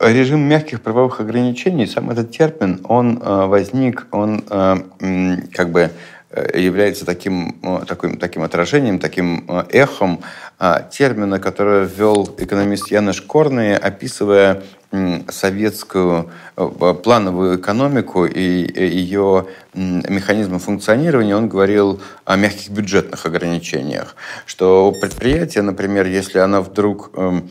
Режим 0.00 0.40
мягких 0.40 0.80
правовых 0.80 1.20
ограничений, 1.20 1.86
сам 1.86 2.10
этот 2.10 2.30
термин, 2.30 2.80
он 2.84 3.18
э, 3.22 3.46
возник, 3.46 4.06
он 4.10 4.42
э, 4.48 4.76
как 5.52 5.70
бы 5.70 5.90
является 6.54 7.04
таким, 7.04 7.60
таким, 7.86 8.18
таким 8.18 8.42
отражением, 8.42 8.98
таким 8.98 9.44
эхом 9.70 10.20
термина, 10.90 11.38
который 11.40 11.86
ввел 11.86 12.34
экономист 12.38 12.90
Януш 12.90 13.20
Корный, 13.22 13.76
описывая 13.76 14.62
советскую 15.28 16.30
плановую 17.02 17.58
экономику 17.58 18.26
и 18.26 18.42
ее 18.42 19.46
механизмы 19.74 20.58
функционирования, 20.58 21.34
он 21.34 21.48
говорил 21.48 22.00
о 22.26 22.36
мягких 22.36 22.70
бюджетных 22.70 23.24
ограничениях. 23.24 24.14
Что 24.44 24.92
предприятие, 24.92 25.62
например, 25.62 26.06
если 26.06 26.38
оно 26.40 26.60
вдруг 26.60 27.10
эм, 27.16 27.48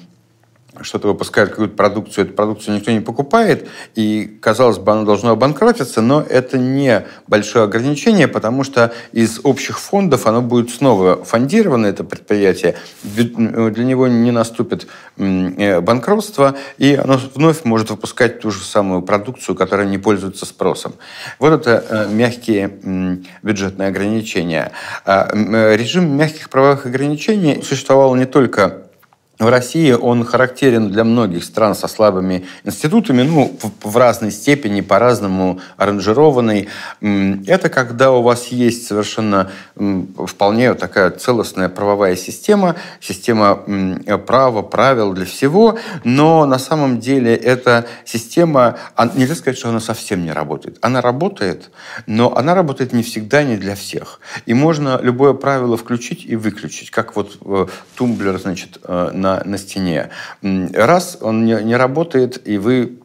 что-то 0.81 1.07
выпускает 1.09 1.49
какую-то 1.49 1.75
продукцию, 1.75 2.25
эту 2.25 2.34
продукцию 2.34 2.75
никто 2.75 2.91
не 2.91 3.02
покупает, 3.02 3.67
и, 3.95 4.38
казалось 4.41 4.77
бы, 4.77 4.91
оно 4.91 5.03
должно 5.03 5.31
обанкротиться, 5.31 6.02
но 6.02 6.21
это 6.21 6.57
не 6.57 7.05
большое 7.27 7.66
ограничение, 7.66 8.27
потому 8.27 8.63
что 8.63 8.93
из 9.12 9.41
общих 9.43 9.79
фондов 9.79 10.27
оно 10.27 10.41
будет 10.41 10.70
снова 10.70 11.23
фондировано, 11.23 11.88
это 11.88 12.03
предприятие, 12.03 12.76
для 13.03 13.84
него 13.84 14.07
не 14.07 14.31
наступит 14.31 14.88
э, 15.18 15.82
банкротство, 15.82 16.55
и 16.77 16.95
оно 16.95 17.20
вновь 17.35 17.65
может 17.65 17.90
выпускать 17.90 18.40
ту 18.40 18.51
же 18.51 18.63
самую 18.63 19.01
продукцию, 19.01 19.55
которая 19.55 19.88
не 19.88 19.98
пользуется 19.98 20.45
спросом. 20.45 20.93
Вот 21.40 21.54
это 21.54 21.84
э, 21.90 22.07
мягкие 22.10 23.21
бюджетные 23.41 23.90
ограничения. 23.90 24.71
А, 25.05 25.29
э, 25.34 25.76
режим 25.76 26.15
мягких 26.15 26.49
правовых 26.49 26.85
ограничений 26.85 27.62
существовал 27.62 28.15
не 28.15 28.26
только 28.26 28.90
в 29.41 29.49
России 29.49 29.91
он 29.91 30.23
характерен 30.23 30.91
для 30.91 31.03
многих 31.03 31.43
стран 31.43 31.73
со 31.73 31.87
слабыми 31.87 32.45
институтами, 32.63 33.23
ну, 33.23 33.51
в, 33.59 33.91
в 33.91 33.98
разной 33.98 34.31
степени, 34.31 34.81
по-разному 34.81 35.59
аранжированный. 35.77 36.70
Это 37.01 37.70
когда 37.70 38.11
у 38.11 38.21
вас 38.21 38.48
есть 38.48 38.85
совершенно 38.85 39.49
вполне 39.75 40.75
такая 40.75 41.09
целостная 41.09 41.70
правовая 41.70 42.15
система, 42.15 42.75
система 42.99 43.63
права, 44.27 44.61
правил 44.61 45.13
для 45.13 45.25
всего, 45.25 45.79
но 46.03 46.45
на 46.45 46.59
самом 46.59 46.99
деле 46.99 47.35
эта 47.35 47.87
система, 48.05 48.77
нельзя 49.15 49.33
сказать, 49.33 49.57
что 49.57 49.70
она 49.70 49.79
совсем 49.79 50.23
не 50.23 50.31
работает. 50.31 50.77
Она 50.81 51.01
работает, 51.01 51.71
но 52.05 52.37
она 52.37 52.53
работает 52.53 52.93
не 52.93 53.01
всегда, 53.01 53.43
не 53.43 53.57
для 53.57 53.73
всех. 53.73 54.20
И 54.45 54.53
можно 54.53 54.99
любое 55.01 55.33
правило 55.33 55.77
включить 55.77 56.26
и 56.26 56.35
выключить, 56.35 56.91
как 56.91 57.15
вот 57.15 57.37
э, 57.43 57.65
тумблер, 57.95 58.37
значит, 58.37 58.77
э, 58.83 59.09
на 59.13 59.30
на, 59.46 59.57
стене. 59.57 60.10
Раз 60.41 61.18
он 61.21 61.46
не, 61.46 61.62
не 61.63 61.76
работает, 61.76 62.41
и 62.48 62.57
вы 62.57 62.98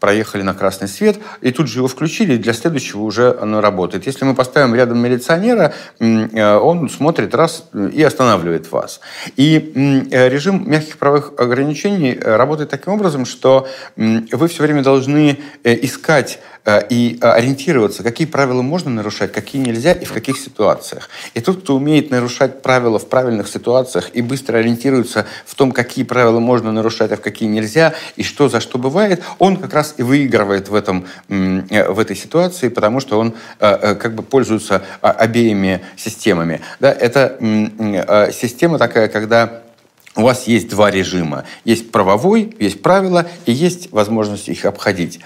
проехали 0.00 0.42
на 0.42 0.54
красный 0.54 0.88
свет, 0.88 1.18
и 1.42 1.52
тут 1.52 1.68
же 1.68 1.78
его 1.78 1.88
включили, 1.88 2.34
и 2.34 2.38
для 2.38 2.54
следующего 2.54 3.02
уже 3.02 3.36
оно 3.40 3.60
работает. 3.60 4.06
Если 4.06 4.24
мы 4.24 4.34
поставим 4.34 4.74
рядом 4.74 4.98
милиционера, 4.98 5.74
э, 5.98 6.56
он 6.56 6.88
смотрит 6.88 7.34
раз 7.34 7.64
и 7.92 8.02
останавливает 8.02 8.72
вас. 8.72 9.00
И 9.36 9.72
э, 10.10 10.28
режим 10.28 10.68
мягких 10.68 10.96
правовых 10.96 11.32
ограничений 11.36 12.18
э, 12.18 12.36
работает 12.36 12.70
таким 12.70 12.94
образом, 12.94 13.26
что 13.26 13.68
вы 13.96 14.48
все 14.48 14.62
время 14.62 14.82
должны 14.82 15.38
искать 15.64 16.40
и 16.88 17.18
ориентироваться, 17.20 18.02
какие 18.02 18.26
правила 18.26 18.62
можно 18.62 18.90
нарушать, 18.90 19.32
какие 19.32 19.60
нельзя 19.60 19.92
и 19.92 20.04
в 20.04 20.12
каких 20.12 20.38
ситуациях. 20.38 21.08
И 21.34 21.40
тот, 21.40 21.62
кто 21.62 21.76
умеет 21.76 22.10
нарушать 22.10 22.62
правила 22.62 22.98
в 22.98 23.08
правильных 23.08 23.48
ситуациях 23.48 24.10
и 24.12 24.22
быстро 24.22 24.58
ориентируется 24.58 25.26
в 25.44 25.54
том, 25.54 25.72
какие 25.72 26.04
правила 26.04 26.38
можно 26.38 26.72
нарушать, 26.72 27.12
а 27.12 27.16
в 27.16 27.20
какие 27.20 27.48
нельзя, 27.48 27.94
и 28.16 28.22
что 28.22 28.48
за 28.48 28.60
что 28.60 28.78
бывает, 28.78 29.22
он 29.38 29.56
как 29.56 29.74
раз 29.74 29.89
и 29.96 30.02
выигрывает 30.02 30.68
в, 30.68 30.74
этом, 30.74 31.06
э, 31.28 31.90
в 31.90 31.98
этой 31.98 32.16
ситуации, 32.16 32.68
потому 32.68 33.00
что 33.00 33.18
он 33.18 33.34
э, 33.58 33.78
э, 33.82 33.94
как 33.94 34.14
бы 34.14 34.22
пользуется 34.22 34.82
а, 35.02 35.10
обеими 35.10 35.80
системами. 35.96 36.60
Да, 36.80 36.92
это 36.92 37.38
система 38.32 38.78
такая, 38.78 39.08
когда 39.08 39.62
у 40.16 40.22
вас 40.22 40.48
есть 40.48 40.68
два 40.68 40.90
режима. 40.90 41.44
Есть 41.64 41.92
правовой, 41.92 42.56
есть 42.58 42.82
правила, 42.82 43.26
и 43.46 43.52
есть 43.52 43.92
возможность 43.92 44.48
их 44.48 44.64
обходить. 44.64 45.20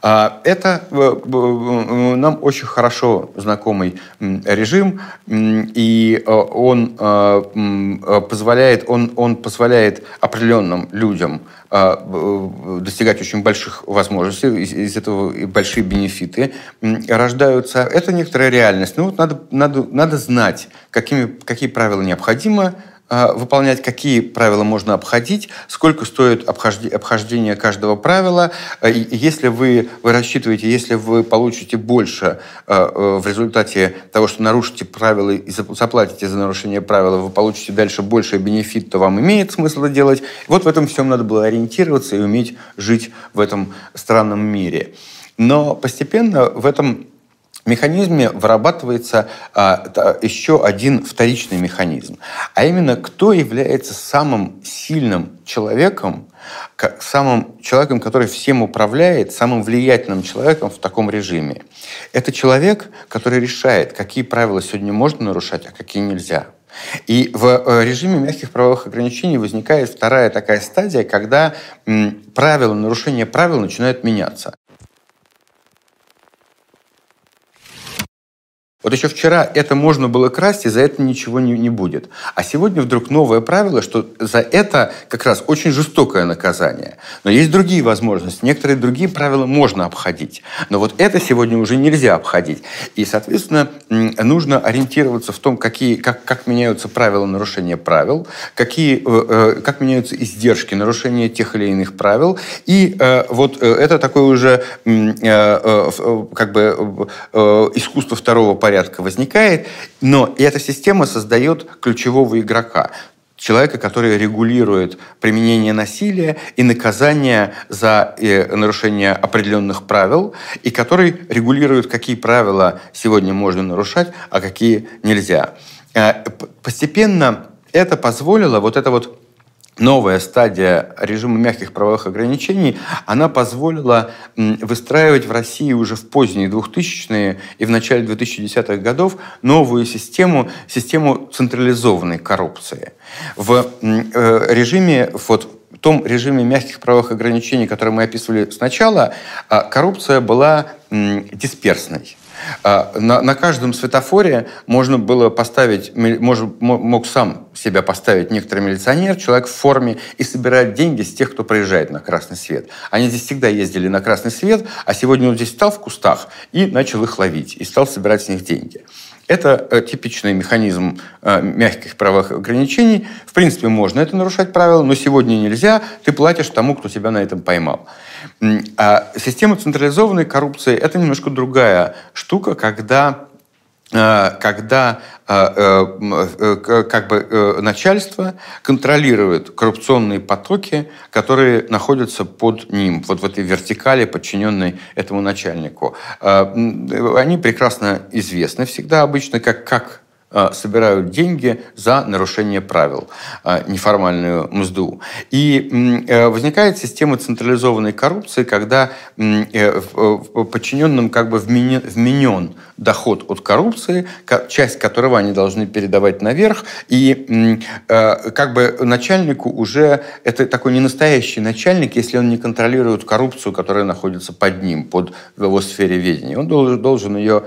А, 0.00 0.40
это 0.44 0.86
нам 0.90 2.38
очень 2.40 2.66
хорошо 2.66 3.32
знакомый 3.34 4.00
режим, 4.20 5.00
и 5.26 6.22
он 6.26 7.98
позволяет, 8.30 8.84
он, 8.86 9.12
он 9.16 9.36
позволяет 9.36 10.04
определенным 10.20 10.88
людям 10.92 11.42
достигать 11.70 13.20
очень 13.20 13.42
больших 13.42 13.82
возможностей, 13.86 14.62
из 14.62 14.96
этого 14.96 15.30
большие 15.46 15.82
бенефиты 15.82 16.54
рождаются. 16.80 17.80
Это 17.80 18.12
некоторая 18.12 18.50
реальность. 18.50 18.94
Ну 18.96 19.06
вот 19.06 19.18
надо, 19.18 19.42
надо, 19.50 19.82
надо 19.82 20.16
знать, 20.16 20.68
какими, 20.90 21.26
какие 21.26 21.68
правила 21.68 22.02
необходимо 22.02 22.74
выполнять, 23.10 23.82
какие 23.82 24.20
правила 24.20 24.64
можно 24.64 24.94
обходить, 24.94 25.48
сколько 25.66 26.04
стоит 26.04 26.46
обхождение 26.48 27.56
каждого 27.56 27.96
правила. 27.96 28.50
А, 28.80 28.88
если 28.88 29.48
вы, 29.48 29.88
вы 30.02 30.12
рассчитываете, 30.12 30.70
если 30.70 30.94
вы 30.94 31.24
получите 31.24 31.76
больше 31.76 32.40
а, 32.66 33.18
в 33.18 33.26
результате 33.26 33.94
того, 34.12 34.28
что 34.28 34.42
нарушите 34.42 34.84
правила 34.84 35.30
и 35.30 35.50
заплатите 35.50 36.28
за 36.28 36.36
нарушение 36.36 36.80
правил, 36.80 37.22
вы 37.22 37.30
получите 37.30 37.72
дальше 37.72 38.02
больше 38.02 38.36
бенефит, 38.36 38.90
то 38.90 38.98
вам 38.98 39.18
имеет 39.20 39.52
смысл 39.52 39.84
это 39.84 39.94
делать. 39.94 40.22
Вот 40.46 40.64
в 40.64 40.68
этом 40.68 40.86
всем 40.86 41.08
надо 41.08 41.24
было 41.24 41.46
ориентироваться 41.46 42.16
и 42.16 42.20
уметь 42.20 42.56
жить 42.76 43.10
в 43.32 43.40
этом 43.40 43.72
странном 43.94 44.40
мире. 44.40 44.92
Но 45.38 45.74
постепенно 45.74 46.50
в 46.50 46.66
этом 46.66 47.06
механизме 47.68 48.30
вырабатывается 48.30 49.28
а, 49.54 50.18
еще 50.22 50.64
один 50.64 51.04
вторичный 51.04 51.58
механизм, 51.58 52.18
а 52.54 52.64
именно 52.64 52.96
кто 52.96 53.32
является 53.32 53.94
самым 53.94 54.62
сильным 54.64 55.38
человеком, 55.44 56.28
самым 57.00 57.60
человеком, 57.60 58.00
который 58.00 58.26
всем 58.26 58.62
управляет, 58.62 59.32
самым 59.32 59.62
влиятельным 59.62 60.22
человеком 60.22 60.70
в 60.70 60.78
таком 60.78 61.10
режиме. 61.10 61.62
Это 62.12 62.32
человек, 62.32 62.88
который 63.08 63.40
решает, 63.40 63.92
какие 63.92 64.24
правила 64.24 64.62
сегодня 64.62 64.92
можно 64.92 65.26
нарушать, 65.26 65.66
а 65.66 65.70
какие 65.70 66.02
нельзя. 66.02 66.46
И 67.06 67.30
в 67.34 67.46
э, 67.46 67.84
режиме 67.84 68.18
мягких 68.18 68.50
правовых 68.50 68.86
ограничений 68.86 69.38
возникает 69.38 69.88
вторая 69.88 70.30
такая 70.30 70.60
стадия, 70.60 71.02
когда 71.02 71.54
правила, 72.34 72.74
нарушение 72.74 73.26
правил 73.26 73.60
начинают 73.60 74.04
меняться. 74.04 74.54
Вот 78.88 78.94
еще 78.94 79.08
вчера 79.08 79.46
это 79.54 79.74
можно 79.74 80.08
было 80.08 80.30
красть, 80.30 80.64
и 80.64 80.70
за 80.70 80.80
это 80.80 81.02
ничего 81.02 81.40
не, 81.40 81.52
не 81.52 81.68
будет. 81.68 82.08
А 82.34 82.42
сегодня 82.42 82.80
вдруг 82.80 83.10
новое 83.10 83.42
правило, 83.42 83.82
что 83.82 84.08
за 84.18 84.38
это 84.38 84.94
как 85.10 85.26
раз 85.26 85.44
очень 85.46 85.72
жестокое 85.72 86.24
наказание. 86.24 86.96
Но 87.22 87.30
есть 87.30 87.50
другие 87.50 87.82
возможности. 87.82 88.46
Некоторые 88.46 88.78
другие 88.78 89.10
правила 89.10 89.44
можно 89.44 89.84
обходить. 89.84 90.42
Но 90.70 90.78
вот 90.78 90.94
это 90.96 91.20
сегодня 91.20 91.58
уже 91.58 91.76
нельзя 91.76 92.14
обходить. 92.14 92.62
И, 92.96 93.04
соответственно, 93.04 93.68
нужно 93.90 94.58
ориентироваться 94.58 95.32
в 95.32 95.38
том, 95.38 95.58
какие, 95.58 95.96
как, 95.96 96.24
как 96.24 96.46
меняются 96.46 96.88
правила 96.88 97.26
нарушения 97.26 97.76
правил, 97.76 98.26
какие, 98.54 99.02
э, 99.04 99.26
э, 99.28 99.60
как 99.60 99.82
меняются 99.82 100.16
издержки 100.16 100.74
нарушения 100.74 101.28
тех 101.28 101.54
или 101.54 101.66
иных 101.66 101.94
правил. 101.94 102.38
И 102.64 102.96
э, 102.98 103.24
вот 103.28 103.60
это 103.60 103.98
такое 103.98 104.22
уже 104.22 104.64
как 104.82 106.52
бы 106.52 107.06
искусство 107.74 108.16
второго 108.16 108.54
порядка 108.54 108.77
порядка 108.78 109.02
возникает, 109.02 109.66
но 110.00 110.34
эта 110.38 110.60
система 110.60 111.06
создает 111.06 111.66
ключевого 111.80 112.38
игрока 112.38 112.92
человека, 113.36 113.78
который 113.78 114.16
регулирует 114.16 114.98
применение 115.20 115.72
насилия 115.72 116.36
и 116.56 116.62
наказание 116.62 117.54
за 117.68 118.14
э, 118.18 118.54
нарушение 118.54 119.12
определенных 119.12 119.86
правил, 119.86 120.34
и 120.62 120.70
который 120.70 121.16
регулирует, 121.28 121.88
какие 121.88 122.14
правила 122.14 122.80
сегодня 122.92 123.32
можно 123.34 123.62
нарушать, 123.62 124.12
а 124.30 124.40
какие 124.40 124.88
нельзя. 125.02 125.54
Э, 125.94 126.24
постепенно 126.62 127.46
это 127.72 127.96
позволило, 127.96 128.60
вот 128.60 128.76
это 128.76 128.90
вот 128.90 129.18
новая 129.78 130.18
стадия 130.20 130.94
режима 130.98 131.38
мягких 131.38 131.72
правовых 131.72 132.06
ограничений, 132.06 132.78
она 133.06 133.28
позволила 133.28 134.10
выстраивать 134.36 135.26
в 135.26 135.32
России 135.32 135.72
уже 135.72 135.96
в 135.96 136.08
поздние 136.08 136.48
2000-е 136.48 137.40
и 137.58 137.64
в 137.64 137.70
начале 137.70 138.04
2010-х 138.06 138.76
годов 138.76 139.16
новую 139.42 139.84
систему, 139.86 140.50
систему 140.66 141.28
централизованной 141.32 142.18
коррупции. 142.18 142.92
В 143.36 143.66
э, 143.82 144.54
режиме, 144.54 145.10
вот, 145.28 145.48
в 145.70 145.78
том 145.78 146.04
режиме 146.04 146.44
мягких 146.44 146.80
правовых 146.80 147.12
ограничений, 147.12 147.66
который 147.66 147.90
мы 147.90 148.02
описывали 148.04 148.48
сначала, 148.50 149.14
а, 149.48 149.62
коррупция 149.62 150.20
была 150.20 150.72
дисперсной. 150.90 152.16
А, 152.62 152.92
на, 152.96 153.22
на 153.22 153.34
каждом 153.34 153.72
светофоре 153.72 154.48
можно 154.66 154.98
было 154.98 155.30
поставить, 155.30 155.94
мож, 155.94 156.40
мог 156.60 157.06
сам 157.06 157.48
себя 157.54 157.82
поставить 157.82 158.30
некоторый 158.30 158.60
милиционер, 158.60 159.16
человек 159.16 159.46
в 159.46 159.52
форме, 159.52 159.98
и 160.16 160.24
собирать 160.24 160.74
деньги 160.74 161.02
с 161.02 161.14
тех, 161.14 161.32
кто 161.32 161.44
проезжает 161.44 161.90
на 161.90 162.00
красный 162.00 162.36
свет. 162.36 162.68
Они 162.90 163.08
здесь 163.08 163.24
всегда 163.24 163.48
ездили 163.48 163.88
на 163.88 164.00
красный 164.00 164.30
свет, 164.30 164.66
а 164.84 164.94
сегодня 164.94 165.28
он 165.28 165.36
здесь 165.36 165.50
стал 165.50 165.70
в 165.70 165.80
кустах 165.80 166.28
и 166.52 166.66
начал 166.66 167.02
их 167.04 167.18
ловить, 167.18 167.56
и 167.56 167.64
стал 167.64 167.86
собирать 167.86 168.22
с 168.22 168.28
них 168.28 168.44
деньги. 168.44 168.84
Это 169.28 169.68
э, 169.70 169.82
типичный 169.82 170.32
механизм 170.32 170.98
э, 171.20 171.42
мягких 171.42 171.96
правовых 171.96 172.32
ограничений. 172.32 173.06
В 173.26 173.34
принципе, 173.34 173.68
можно 173.68 174.00
это 174.00 174.16
нарушать 174.16 174.54
правила, 174.54 174.82
но 174.82 174.94
сегодня 174.94 175.34
нельзя. 175.34 175.82
Ты 176.02 176.12
платишь 176.12 176.48
тому, 176.48 176.74
кто 176.74 176.88
тебя 176.88 177.10
на 177.10 177.18
этом 177.18 177.42
поймал. 177.42 177.86
А 178.78 179.12
система 179.16 179.56
централизованной 179.56 180.24
коррупции– 180.24 180.74
это 180.76 180.98
немножко 180.98 181.28
другая 181.28 181.94
штука, 182.14 182.54
когда 182.54 183.27
когда 183.90 185.00
э, 185.26 185.32
э, 185.32 186.84
как 186.90 187.08
бы 187.08 187.58
начальство 187.62 188.34
контролирует 188.62 189.50
коррупционные 189.50 190.20
потоки, 190.20 190.90
которые 191.10 191.66
находятся 191.70 192.24
под 192.24 192.70
ним, 192.70 193.02
вот 193.06 193.20
в 193.20 193.24
этой 193.24 193.44
вертикали, 193.44 194.04
подчиненной 194.04 194.78
этому 194.94 195.22
начальнику. 195.22 195.96
Они 196.20 197.38
прекрасно 197.38 198.02
известны 198.12 198.66
всегда 198.66 199.02
обычно 199.02 199.40
как, 199.40 199.64
как 199.64 200.02
Э, 200.07 200.07
собирают 200.52 201.10
деньги 201.10 201.62
за 201.74 202.04
нарушение 202.04 202.60
правил, 202.60 203.08
э, 203.44 203.62
неформальную 203.66 204.48
мзду. 204.52 205.00
И 205.30 206.04
э, 206.06 206.28
возникает 206.28 206.76
система 206.76 207.16
централизованной 207.16 207.92
коррупции, 207.92 208.44
когда 208.44 208.90
подчиненным 209.16 211.10
как 211.10 211.30
бы 211.30 211.38
вменен, 211.38 212.54
доход 212.76 213.24
от 213.28 213.40
коррупции, 213.40 214.06
часть 214.48 214.78
которого 214.78 215.18
они 215.18 215.32
должны 215.32 215.66
передавать 215.66 216.22
наверх, 216.22 216.64
и 216.88 217.58
как 217.88 218.54
бы 218.54 218.76
начальнику 218.80 219.50
уже 219.50 220.04
это 220.22 220.46
такой 220.46 220.72
не 220.72 220.80
настоящий 220.80 221.40
начальник, 221.40 221.96
если 221.96 222.18
он 222.18 222.28
не 222.28 222.38
контролирует 222.38 223.04
коррупцию, 223.04 223.52
которая 223.52 223.84
находится 223.84 224.32
под 224.32 224.62
ним, 224.62 224.84
под 224.84 225.12
его 225.36 225.60
сфере 225.60 225.98
ведения. 225.98 226.38
Он 226.38 226.46
должен 226.46 227.16
ее 227.16 227.44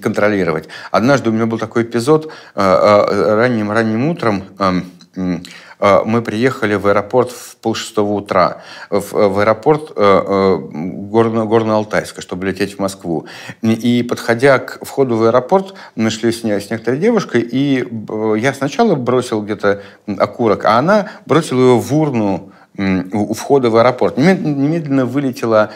контролировать. 0.00 0.68
Однажды 0.92 1.30
у 1.30 1.32
меня 1.32 1.46
был 1.46 1.58
такой 1.58 1.82
эпизод, 1.82 2.17
эпизод. 2.18 2.32
Э, 2.54 4.10
утром 4.10 4.44
эм, 4.58 5.44
э, 5.80 6.00
мы 6.04 6.22
приехали 6.22 6.74
в 6.74 6.86
аэропорт 6.86 7.30
в 7.30 7.56
полшестого 7.56 8.12
утра, 8.12 8.62
в, 8.90 9.12
в 9.12 9.38
аэропорт 9.38 9.92
э, 9.96 10.58
Горно, 10.60 11.40
Горно-Алтайска, 11.40 12.20
чтобы 12.20 12.46
лететь 12.46 12.76
в 12.76 12.78
Москву. 12.78 13.26
И 13.62 14.02
подходя 14.02 14.58
к 14.58 14.84
входу 14.84 15.16
в 15.16 15.24
аэропорт, 15.24 15.74
мы 15.96 16.04
нашли 16.04 16.32
с, 16.32 16.42
с 16.42 16.70
некоторой 16.70 16.98
девушкой, 17.00 17.42
и 17.42 17.86
я 18.36 18.54
сначала 18.54 18.94
бросил 18.94 19.42
где-то 19.42 19.82
окурок, 20.06 20.64
а 20.64 20.78
она 20.78 21.08
бросила 21.26 21.60
его 21.60 21.80
в 21.80 21.94
урну 21.94 22.52
у 22.78 23.34
входа 23.34 23.70
в 23.70 23.76
аэропорт. 23.76 24.18
Немедленно 24.18 25.04
вылетела 25.04 25.72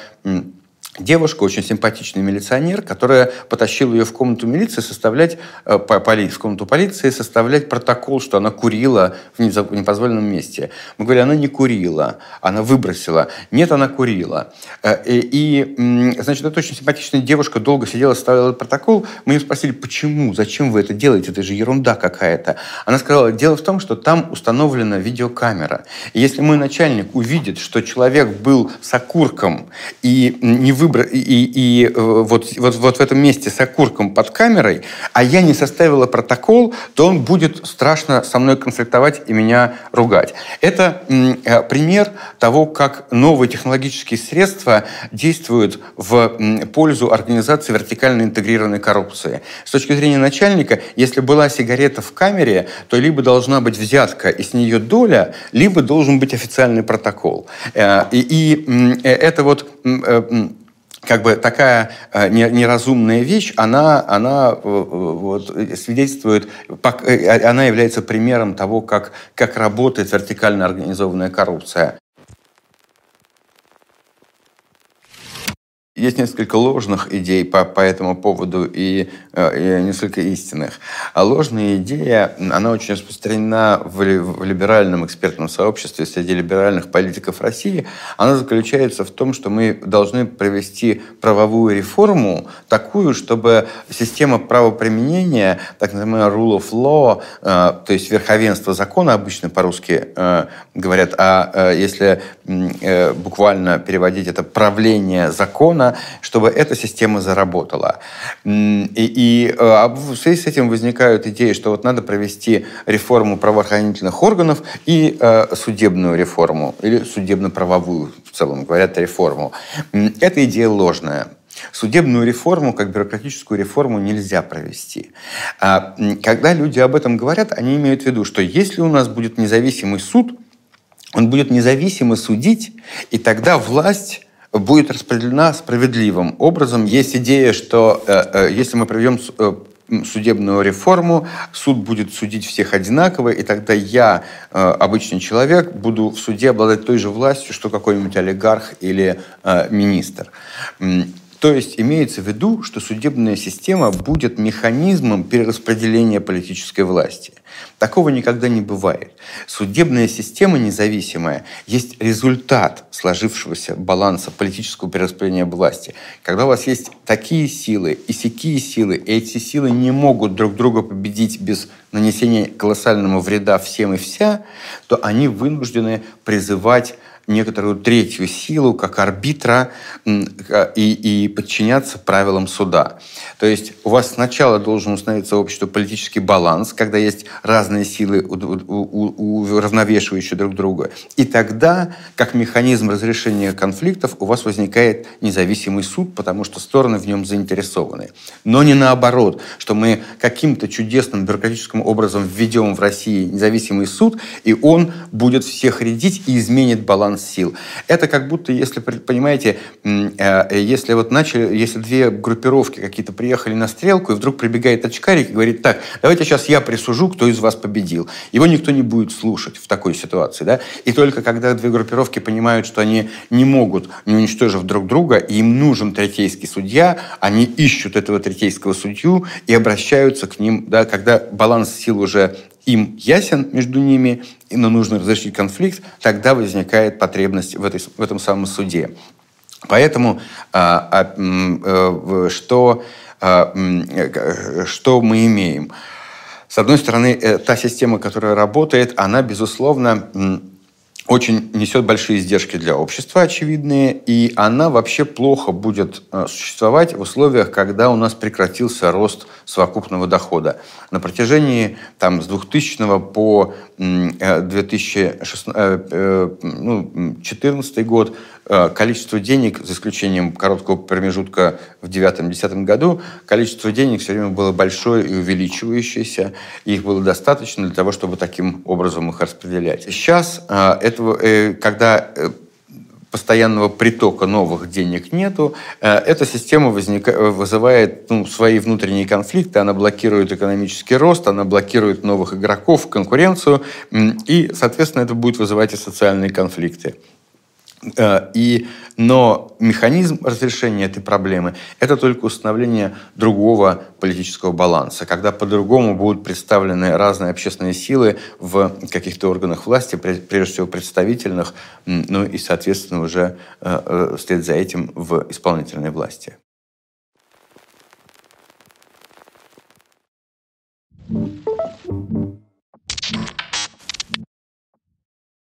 девушка, 0.99 1.43
очень 1.45 1.63
симпатичный 1.63 2.23
милиционер, 2.23 2.83
которая 2.83 3.33
потащила 3.49 3.95
ее 3.95 4.05
в 4.05 4.13
комнату 4.13 4.47
милиции 4.47 4.83
составлять, 4.83 5.39
э, 5.65 5.79
в 5.79 6.39
комнату 6.39 6.67
полиции 6.67 7.09
составлять 7.09 7.71
протокол, 7.71 8.21
что 8.21 8.37
она 8.37 8.51
курила 8.51 9.17
в 9.39 9.43
непозволенном 9.43 10.25
месте. 10.25 10.71
Мы 10.99 11.07
говорили, 11.07 11.23
она 11.23 11.35
не 11.35 11.49
курила, 11.49 12.19
она 12.43 12.63
выбросила. 12.63 13.29
Нет, 13.51 13.73
она 13.73 13.89
курила. 13.89 14.53
Э, 14.83 15.03
и, 15.07 15.21
и 15.33 16.21
значит, 16.21 16.45
это 16.45 16.59
очень 16.59 16.77
симпатичная 16.77 17.23
девушка 17.23 17.59
долго 17.59 17.87
сидела, 17.87 18.13
ставила 18.13 18.53
протокол. 18.53 19.07
Мы 19.25 19.35
ее 19.35 19.41
спросили, 19.41 19.73
почему, 19.73 20.35
зачем 20.35 20.73
вы 20.73 20.81
это 20.81 20.93
делаете, 20.93 21.31
это 21.31 21.43
же 21.43 21.55
ерунда 21.55 21.95
какая-то. 21.95 22.57
Она 22.85 22.99
сказала, 22.99 23.33
дело 23.33 23.57
в 23.57 23.63
том, 23.63 23.81
что 23.81 23.97
там 23.97 24.31
установлена 24.31 24.99
видеокамера. 24.99 25.85
И 26.13 26.21
если 26.21 26.43
мой 26.43 26.59
начальник 26.59 27.15
увидит, 27.17 27.59
что 27.59 27.81
человек 27.81 28.29
был 28.29 28.71
с 28.83 28.93
окурком 28.93 29.71
и 30.03 30.37
не 30.43 30.82
выбор... 30.83 31.03
и, 31.03 31.19
и 31.19 31.87
э, 31.87 31.91
вот, 31.95 32.53
вот, 32.59 32.75
вот 32.75 32.99
в 32.99 33.01
этом 33.01 33.19
месте 33.19 33.51
с 33.51 33.61
окурком 33.61 34.15
под 34.15 34.31
камерой, 34.31 34.83
а 35.13 35.23
я 35.23 35.41
не 35.41 35.55
составила 35.55 36.07
протокол, 36.07 36.75
то 36.95 37.07
он 37.07 37.23
будет 37.23 37.67
страшно 37.67 38.23
со 38.23 38.39
мной 38.39 38.57
конфликтовать 38.57 39.23
и 39.29 39.33
меня 39.33 39.75
ругать. 39.93 40.35
Это 40.61 41.03
э, 41.09 41.63
пример 41.63 42.11
того, 42.39 42.67
как 42.67 43.07
новые 43.11 43.49
технологические 43.49 44.19
средства 44.19 44.85
действуют 45.13 45.81
в 45.97 46.67
пользу 46.73 47.13
организации 47.13 47.73
вертикально 47.73 48.23
интегрированной 48.23 48.81
коррупции. 48.81 49.41
С 49.65 49.71
точки 49.71 49.93
зрения 49.93 50.19
начальника, 50.19 50.81
если 50.97 51.21
была 51.21 51.49
сигарета 51.49 52.03
в 52.03 52.13
камере, 52.13 52.69
то 52.89 52.99
либо 52.99 53.23
должна 53.23 53.61
быть 53.61 53.79
взятка 53.79 54.29
и 54.31 54.43
с 54.43 54.53
нее 54.53 54.79
доля, 54.79 55.35
либо 55.53 55.83
должен 55.83 56.19
быть 56.19 56.35
официальный 56.35 56.83
протокол. 56.83 57.47
Э, 57.75 58.05
и, 58.11 58.21
и 58.21 59.01
это 59.05 59.45
вот 59.45 59.69
как 61.07 61.23
бы 61.23 61.35
такая 61.37 61.91
э, 62.13 62.29
неразумная 62.29 63.23
вещь, 63.23 63.53
она, 63.57 64.05
она 64.07 64.53
э, 64.53 64.59
вот, 64.63 65.49
свидетельствует, 65.77 66.49
э, 66.69 67.49
она 67.49 67.65
является 67.65 68.03
примером 68.03 68.55
того, 68.55 68.81
как, 68.81 69.13
как 69.35 69.57
работает 69.57 70.13
вертикально 70.13 70.65
организованная 70.65 71.31
коррупция. 71.31 71.99
Есть 75.95 76.17
несколько 76.17 76.57
ложных 76.57 77.13
идей 77.13 77.45
по, 77.45 77.67
по 77.67 77.81
этому 77.81 78.17
поводу 78.17 78.65
и, 78.65 79.11
э, 79.35 79.81
и 79.81 79.83
несколько 79.83 80.23
истинных. 80.23 80.81
А 81.13 81.23
ложная 81.23 81.77
идея, 81.77 82.35
она 82.39 82.71
очень 82.71 82.95
распространена 82.95 83.83
в, 83.85 83.99
в 83.99 84.43
либеральном 84.43 85.05
экспертном 85.05 85.51
сообществе 85.51 86.07
среди 86.07 86.33
либеральных 86.33 86.91
политиков 86.91 87.43
России. 87.43 87.87
Она 88.17 88.37
заключается 88.37 89.05
в 89.05 89.11
том, 89.11 89.35
что 89.35 89.51
мы 89.51 89.79
должны 89.85 90.25
провести 90.25 91.03
правовую 91.21 91.77
реформу 91.77 92.49
такую, 92.69 93.13
чтобы 93.13 93.69
система 93.91 94.39
правоприменения, 94.39 95.61
так 95.79 95.93
называемая 95.93 96.31
rule 96.31 96.57
of 96.57 96.71
law, 96.71 97.23
э, 97.43 97.85
то 97.85 97.93
есть 97.93 98.11
верховенство 98.11 98.73
закона, 98.73 99.13
обычно 99.13 99.51
по-русски 99.51 100.09
э, 100.17 100.47
говорят, 100.73 101.15
а 101.19 101.71
если 101.71 102.23
буквально 102.45 103.79
переводить 103.79 104.27
это 104.27 104.43
правление 104.43 105.31
закона, 105.31 105.97
чтобы 106.21 106.49
эта 106.49 106.75
система 106.75 107.21
заработала. 107.21 108.01
И, 108.45 108.89
и 108.97 109.55
а 109.59 109.89
в 109.89 110.17
связи 110.17 110.41
с 110.41 110.47
этим 110.47 110.69
возникают 110.69 111.27
идеи, 111.27 111.53
что 111.53 111.71
вот 111.71 111.85
надо 111.85 112.03
провести 112.03 112.67
реформу 112.87 113.37
правоохранительных 113.37 114.23
органов 114.23 114.63
и 114.87 115.17
э, 115.19 115.55
судебную 115.55 116.17
реформу, 116.17 116.75
или 116.83 117.05
судебно-правовую, 117.05 118.13
в 118.25 118.31
целом 118.37 118.65
говорят, 118.65 118.99
реформу. 118.99 119.53
Эта 119.93 120.45
идея 120.45 120.69
ложная. 120.69 121.29
Судебную 121.71 122.27
реформу, 122.27 122.73
как 122.73 122.91
бюрократическую 122.91 123.59
реформу, 123.59 123.99
нельзя 123.99 124.43
провести. 124.43 125.13
А, 125.61 125.95
когда 126.23 126.55
люди 126.55 126.81
об 126.81 126.97
этом 126.97 127.17
говорят, 127.17 127.53
они 127.53 127.77
имеют 127.77 128.03
в 128.03 128.07
виду, 128.07 128.25
что 128.25 128.43
если 128.43 128.81
у 128.81 128.89
нас 128.89 129.09
будет 129.09 129.39
независимый 129.39 130.01
суд, 130.01 130.33
он 131.15 131.31
будет 131.31 131.51
независимо 131.51 132.17
судить, 132.17 132.73
и 133.11 133.19
тогда 133.19 133.59
власть 133.59 134.27
будет 134.53 134.91
распределена 134.91 135.53
справедливым 135.53 136.37
образом. 136.39 136.85
Есть 136.85 137.17
идея, 137.17 137.53
что 137.53 138.03
э, 138.07 138.25
э, 138.33 138.53
если 138.53 138.77
мы 138.77 138.87
проведем 138.87 139.19
э, 139.39 139.55
судебную 140.05 140.63
реформу, 140.63 141.27
суд 141.53 141.79
будет 141.79 142.13
судить 142.15 142.47
всех 142.47 142.73
одинаково, 142.73 143.29
и 143.29 143.43
тогда 143.43 143.75
я, 143.75 144.23
обычный 144.51 145.21
человек, 145.21 145.75
буду 145.75 146.09
в 146.09 146.19
суде 146.19 146.51
обладать 146.51 146.87
той 146.87 146.97
же 146.97 147.11
властью, 147.11 147.53
что 147.53 147.69
какой-нибудь 147.69 148.17
олигарх 148.17 148.73
или 148.81 149.21
министр. 149.69 150.31
То 151.43 151.53
есть 151.53 151.75
имеется 151.81 152.23
в 152.23 152.29
виду, 152.29 152.63
что 152.63 152.79
судебная 152.79 153.35
система 153.35 153.91
будет 153.91 154.39
механизмом 154.39 155.25
перераспределения 155.25 156.21
политической 156.21 156.83
власти. 156.83 157.33
Такого 157.81 158.11
никогда 158.11 158.49
не 158.49 158.61
бывает. 158.61 159.11
Судебная 159.49 160.07
система 160.07 160.57
независимая 160.59 161.45
есть 161.67 162.01
результат 162.01 162.85
сложившегося 162.93 163.75
баланса 163.75 164.31
политического 164.31 164.89
перераспределения 164.89 165.45
власти. 165.45 165.97
Когда 166.23 166.45
у 166.45 166.49
вас 166.49 166.69
есть 166.69 166.93
такие 167.05 167.49
силы 167.49 167.99
и 168.07 168.13
сякие 168.13 168.61
силы, 168.61 168.95
и 168.95 169.13
эти 169.13 169.39
силы 169.39 169.73
не 169.73 169.91
могут 169.91 170.37
друг 170.37 170.55
друга 170.55 170.83
победить 170.83 171.41
без 171.41 171.69
нанесения 171.91 172.47
колоссального 172.47 173.21
вреда 173.21 173.59
всем 173.59 173.95
и 173.95 173.97
вся, 173.97 174.45
то 174.87 175.01
они 175.03 175.27
вынуждены 175.27 176.05
призывать 176.25 176.95
некоторую 177.27 177.77
третью 177.77 178.27
силу, 178.27 178.75
как 178.75 178.99
арбитра, 178.99 179.71
и, 180.05 180.27
и 180.77 181.29
подчиняться 181.29 181.99
правилам 181.99 182.49
суда. 182.49 182.99
То 183.39 183.47
есть 183.47 183.73
у 183.85 183.91
вас 183.91 184.13
сначала 184.13 184.59
должен 184.59 184.93
установиться 184.93 185.37
общество 185.37 185.67
политический 185.67 186.21
баланс, 186.21 186.73
когда 186.73 186.99
есть 186.99 187.27
разные 187.43 187.85
силы, 187.85 188.23
уравновешивающие 188.23 190.37
друг 190.37 190.55
друга. 190.55 190.91
И 191.17 191.25
тогда, 191.25 191.95
как 192.17 192.35
механизм 192.35 192.91
разрешения 192.91 193.53
конфликтов, 193.53 194.17
у 194.19 194.27
вас 194.27 194.45
возникает 194.45 195.07
независимый 195.21 195.85
суд, 195.85 196.15
потому 196.15 196.45
что 196.45 196.61
стороны 196.61 196.99
в 196.99 197.07
нем 197.07 197.25
заинтересованы. 197.25 198.11
Но 198.45 198.63
не 198.63 198.75
наоборот, 198.75 199.41
что 199.59 199.75
мы 199.75 200.03
каким-то 200.21 200.69
чудесным 200.69 201.25
бюрократическим 201.25 201.83
образом 201.83 202.27
введем 202.27 202.75
в 202.75 202.81
России 202.81 203.25
независимый 203.25 203.87
суд, 203.87 204.19
и 204.45 204.57
он 204.61 204.93
будет 205.13 205.45
всех 205.45 205.83
рядить 205.83 206.23
и 206.27 206.39
изменит 206.39 206.85
баланс 206.85 207.12
сил. 207.19 207.55
Это 207.89 208.09
как 208.09 208.29
будто, 208.29 208.53
если, 208.53 208.81
понимаете, 208.81 209.59
э, 209.85 210.59
если 210.59 210.95
вот 210.95 211.11
начали, 211.11 211.57
если 211.57 211.79
две 211.79 212.11
группировки 212.11 212.81
какие-то 212.81 213.13
приехали 213.13 213.55
на 213.55 213.69
стрелку, 213.69 214.13
и 214.13 214.15
вдруг 214.15 214.37
прибегает 214.37 214.85
очкарик 214.85 215.31
и 215.31 215.33
говорит, 215.33 215.63
так, 215.63 215.81
давайте 216.01 216.25
сейчас 216.25 216.49
я 216.49 216.61
присужу, 216.61 217.09
кто 217.09 217.27
из 217.27 217.39
вас 217.39 217.55
победил. 217.55 218.09
Его 218.33 218.47
никто 218.47 218.71
не 218.71 218.83
будет 218.83 219.13
слушать 219.13 219.57
в 219.57 219.67
такой 219.67 219.95
ситуации. 219.95 220.45
Да? 220.45 220.61
И 220.85 220.93
только 220.93 221.23
когда 221.23 221.55
две 221.55 221.71
группировки 221.71 222.19
понимают, 222.19 222.67
что 222.67 222.81
они 222.81 223.11
не 223.31 223.45
могут, 223.45 223.89
не 224.07 224.15
уничтожив 224.15 224.63
друг 224.63 224.87
друга, 224.87 225.17
и 225.17 225.37
им 225.37 225.59
нужен 225.59 225.93
третейский 225.93 226.49
судья, 226.49 226.99
они 227.21 227.45
ищут 227.45 227.97
этого 227.97 228.19
третейского 228.19 228.73
судью 228.73 229.27
и 229.47 229.55
обращаются 229.55 230.27
к 230.27 230.39
ним, 230.39 230.67
да, 230.69 230.85
когда 230.85 231.19
баланс 231.19 231.75
сил 231.75 232.01
уже 232.01 232.37
им 232.67 232.97
ясен 232.99 233.49
между 233.53 233.81
ними, 233.81 234.23
но 234.51 234.71
нужно 234.71 234.99
разрешить 234.99 235.35
конфликт, 235.35 235.83
тогда 236.01 236.35
возникает 236.35 236.99
потребность 236.99 237.57
в, 237.57 237.65
этой, 237.65 237.81
в 237.81 238.01
этом 238.01 238.19
самом 238.19 238.47
суде. 238.47 238.91
Поэтому 239.69 240.21
что, 240.53 242.83
что 244.67 245.01
мы 245.01 245.27
имеем? 245.27 245.73
С 246.53 246.59
одной 246.59 246.77
стороны, 246.77 247.19
э, 247.19 247.39
та 247.39 247.57
система, 247.57 247.99
которая 247.99 248.35
работает, 248.35 248.93
она, 248.97 249.23
безусловно, 249.23 250.11
очень 251.09 251.51
несет 251.53 251.85
большие 251.85 252.21
издержки 252.21 252.57
для 252.57 252.77
общества, 252.77 253.23
очевидные, 253.23 253.93
и 253.93 254.33
она 254.37 254.71
вообще 254.71 255.05
плохо 255.05 255.51
будет 255.51 256.03
э, 256.13 256.27
существовать 256.29 256.95
в 256.95 257.01
условиях, 257.01 257.51
когда 257.51 257.91
у 257.91 257.97
нас 257.97 258.15
прекратился 258.15 258.93
рост 258.93 259.27
совокупного 259.45 260.07
дохода. 260.07 260.61
На 260.91 261.01
протяжении 261.01 261.77
там, 261.99 262.23
с 262.23 262.27
2000 262.27 263.01
по 263.13 263.53
2014 263.79 265.49
э, 265.55 266.31
ну, 266.43 267.85
год 267.85 268.17
Э, 268.45 268.69
количество 268.69 269.21
денег, 269.21 269.65
за 269.65 269.73
исключением 269.73 270.33
короткого 270.33 270.75
промежутка 270.75 271.61
в 271.81 271.89
2009-2010 271.89 272.65
году, 272.65 273.01
количество 273.25 273.71
денег 273.71 274.01
все 274.01 274.15
время 274.15 274.31
было 274.31 274.51
большое 274.51 275.07
и 275.07 275.15
увеличивающееся. 275.15 276.33
Их 276.65 276.83
было 276.83 277.01
достаточно 277.01 277.65
для 277.65 277.75
того, 277.75 277.93
чтобы 277.93 278.17
таким 278.17 278.63
образом 278.65 279.11
их 279.11 279.21
распределять. 279.21 279.85
Сейчас, 279.85 280.45
э, 280.49 280.79
этого, 280.93 281.19
э, 281.21 281.55
когда 281.55 282.11
постоянного 283.11 283.69
притока 283.69 284.27
новых 284.27 284.71
денег 284.71 285.13
нету, 285.13 285.55
эта 285.81 286.25
система 286.25 286.71
возника... 286.71 287.13
вызывает 287.31 288.09
ну, 288.09 288.25
свои 288.25 288.59
внутренние 288.59 289.07
конфликты, 289.07 289.59
она 289.59 289.75
блокирует 289.75 290.33
экономический 290.33 290.97
рост, 290.97 291.29
она 291.29 291.45
блокирует 291.45 292.05
новых 292.05 292.33
игроков, 292.33 292.89
конкуренцию, 292.89 293.61
и, 294.27 294.51
соответственно, 294.55 295.03
это 295.03 295.13
будет 295.15 295.37
вызывать 295.37 295.75
и 295.75 295.77
социальные 295.77 296.31
конфликты. 296.31 296.95
Э, 297.97 298.31
и, 298.35 298.69
но 298.97 299.57
механизм 299.59 300.25
разрешения 300.25 300.85
этой 300.85 301.03
проблемы– 301.03 301.55
это 301.81 301.97
только 301.97 302.27
установление 302.27 302.95
другого 303.17 303.83
политического 303.99 304.53
баланса, 304.53 305.05
когда 305.05 305.33
по-другому 305.33 305.97
будут 305.97 306.23
представлены 306.23 306.97
разные 306.97 307.31
общественные 307.31 307.75
силы 307.75 308.19
в 308.39 308.73
каких-то 308.89 309.29
органах 309.29 309.67
власти, 309.67 309.97
прежде 309.97 310.53
всего 310.53 310.67
представительных, 310.67 311.55
ну 311.87 312.25
и, 312.25 312.39
соответственно, 312.39 313.01
уже 313.01 313.37
э, 313.61 313.81
э, 313.85 314.17
вслед 314.17 314.45
за 314.45 314.55
этим 314.55 314.93
в 314.95 315.27
исполнительной 315.29 315.91
власти. 315.91 316.37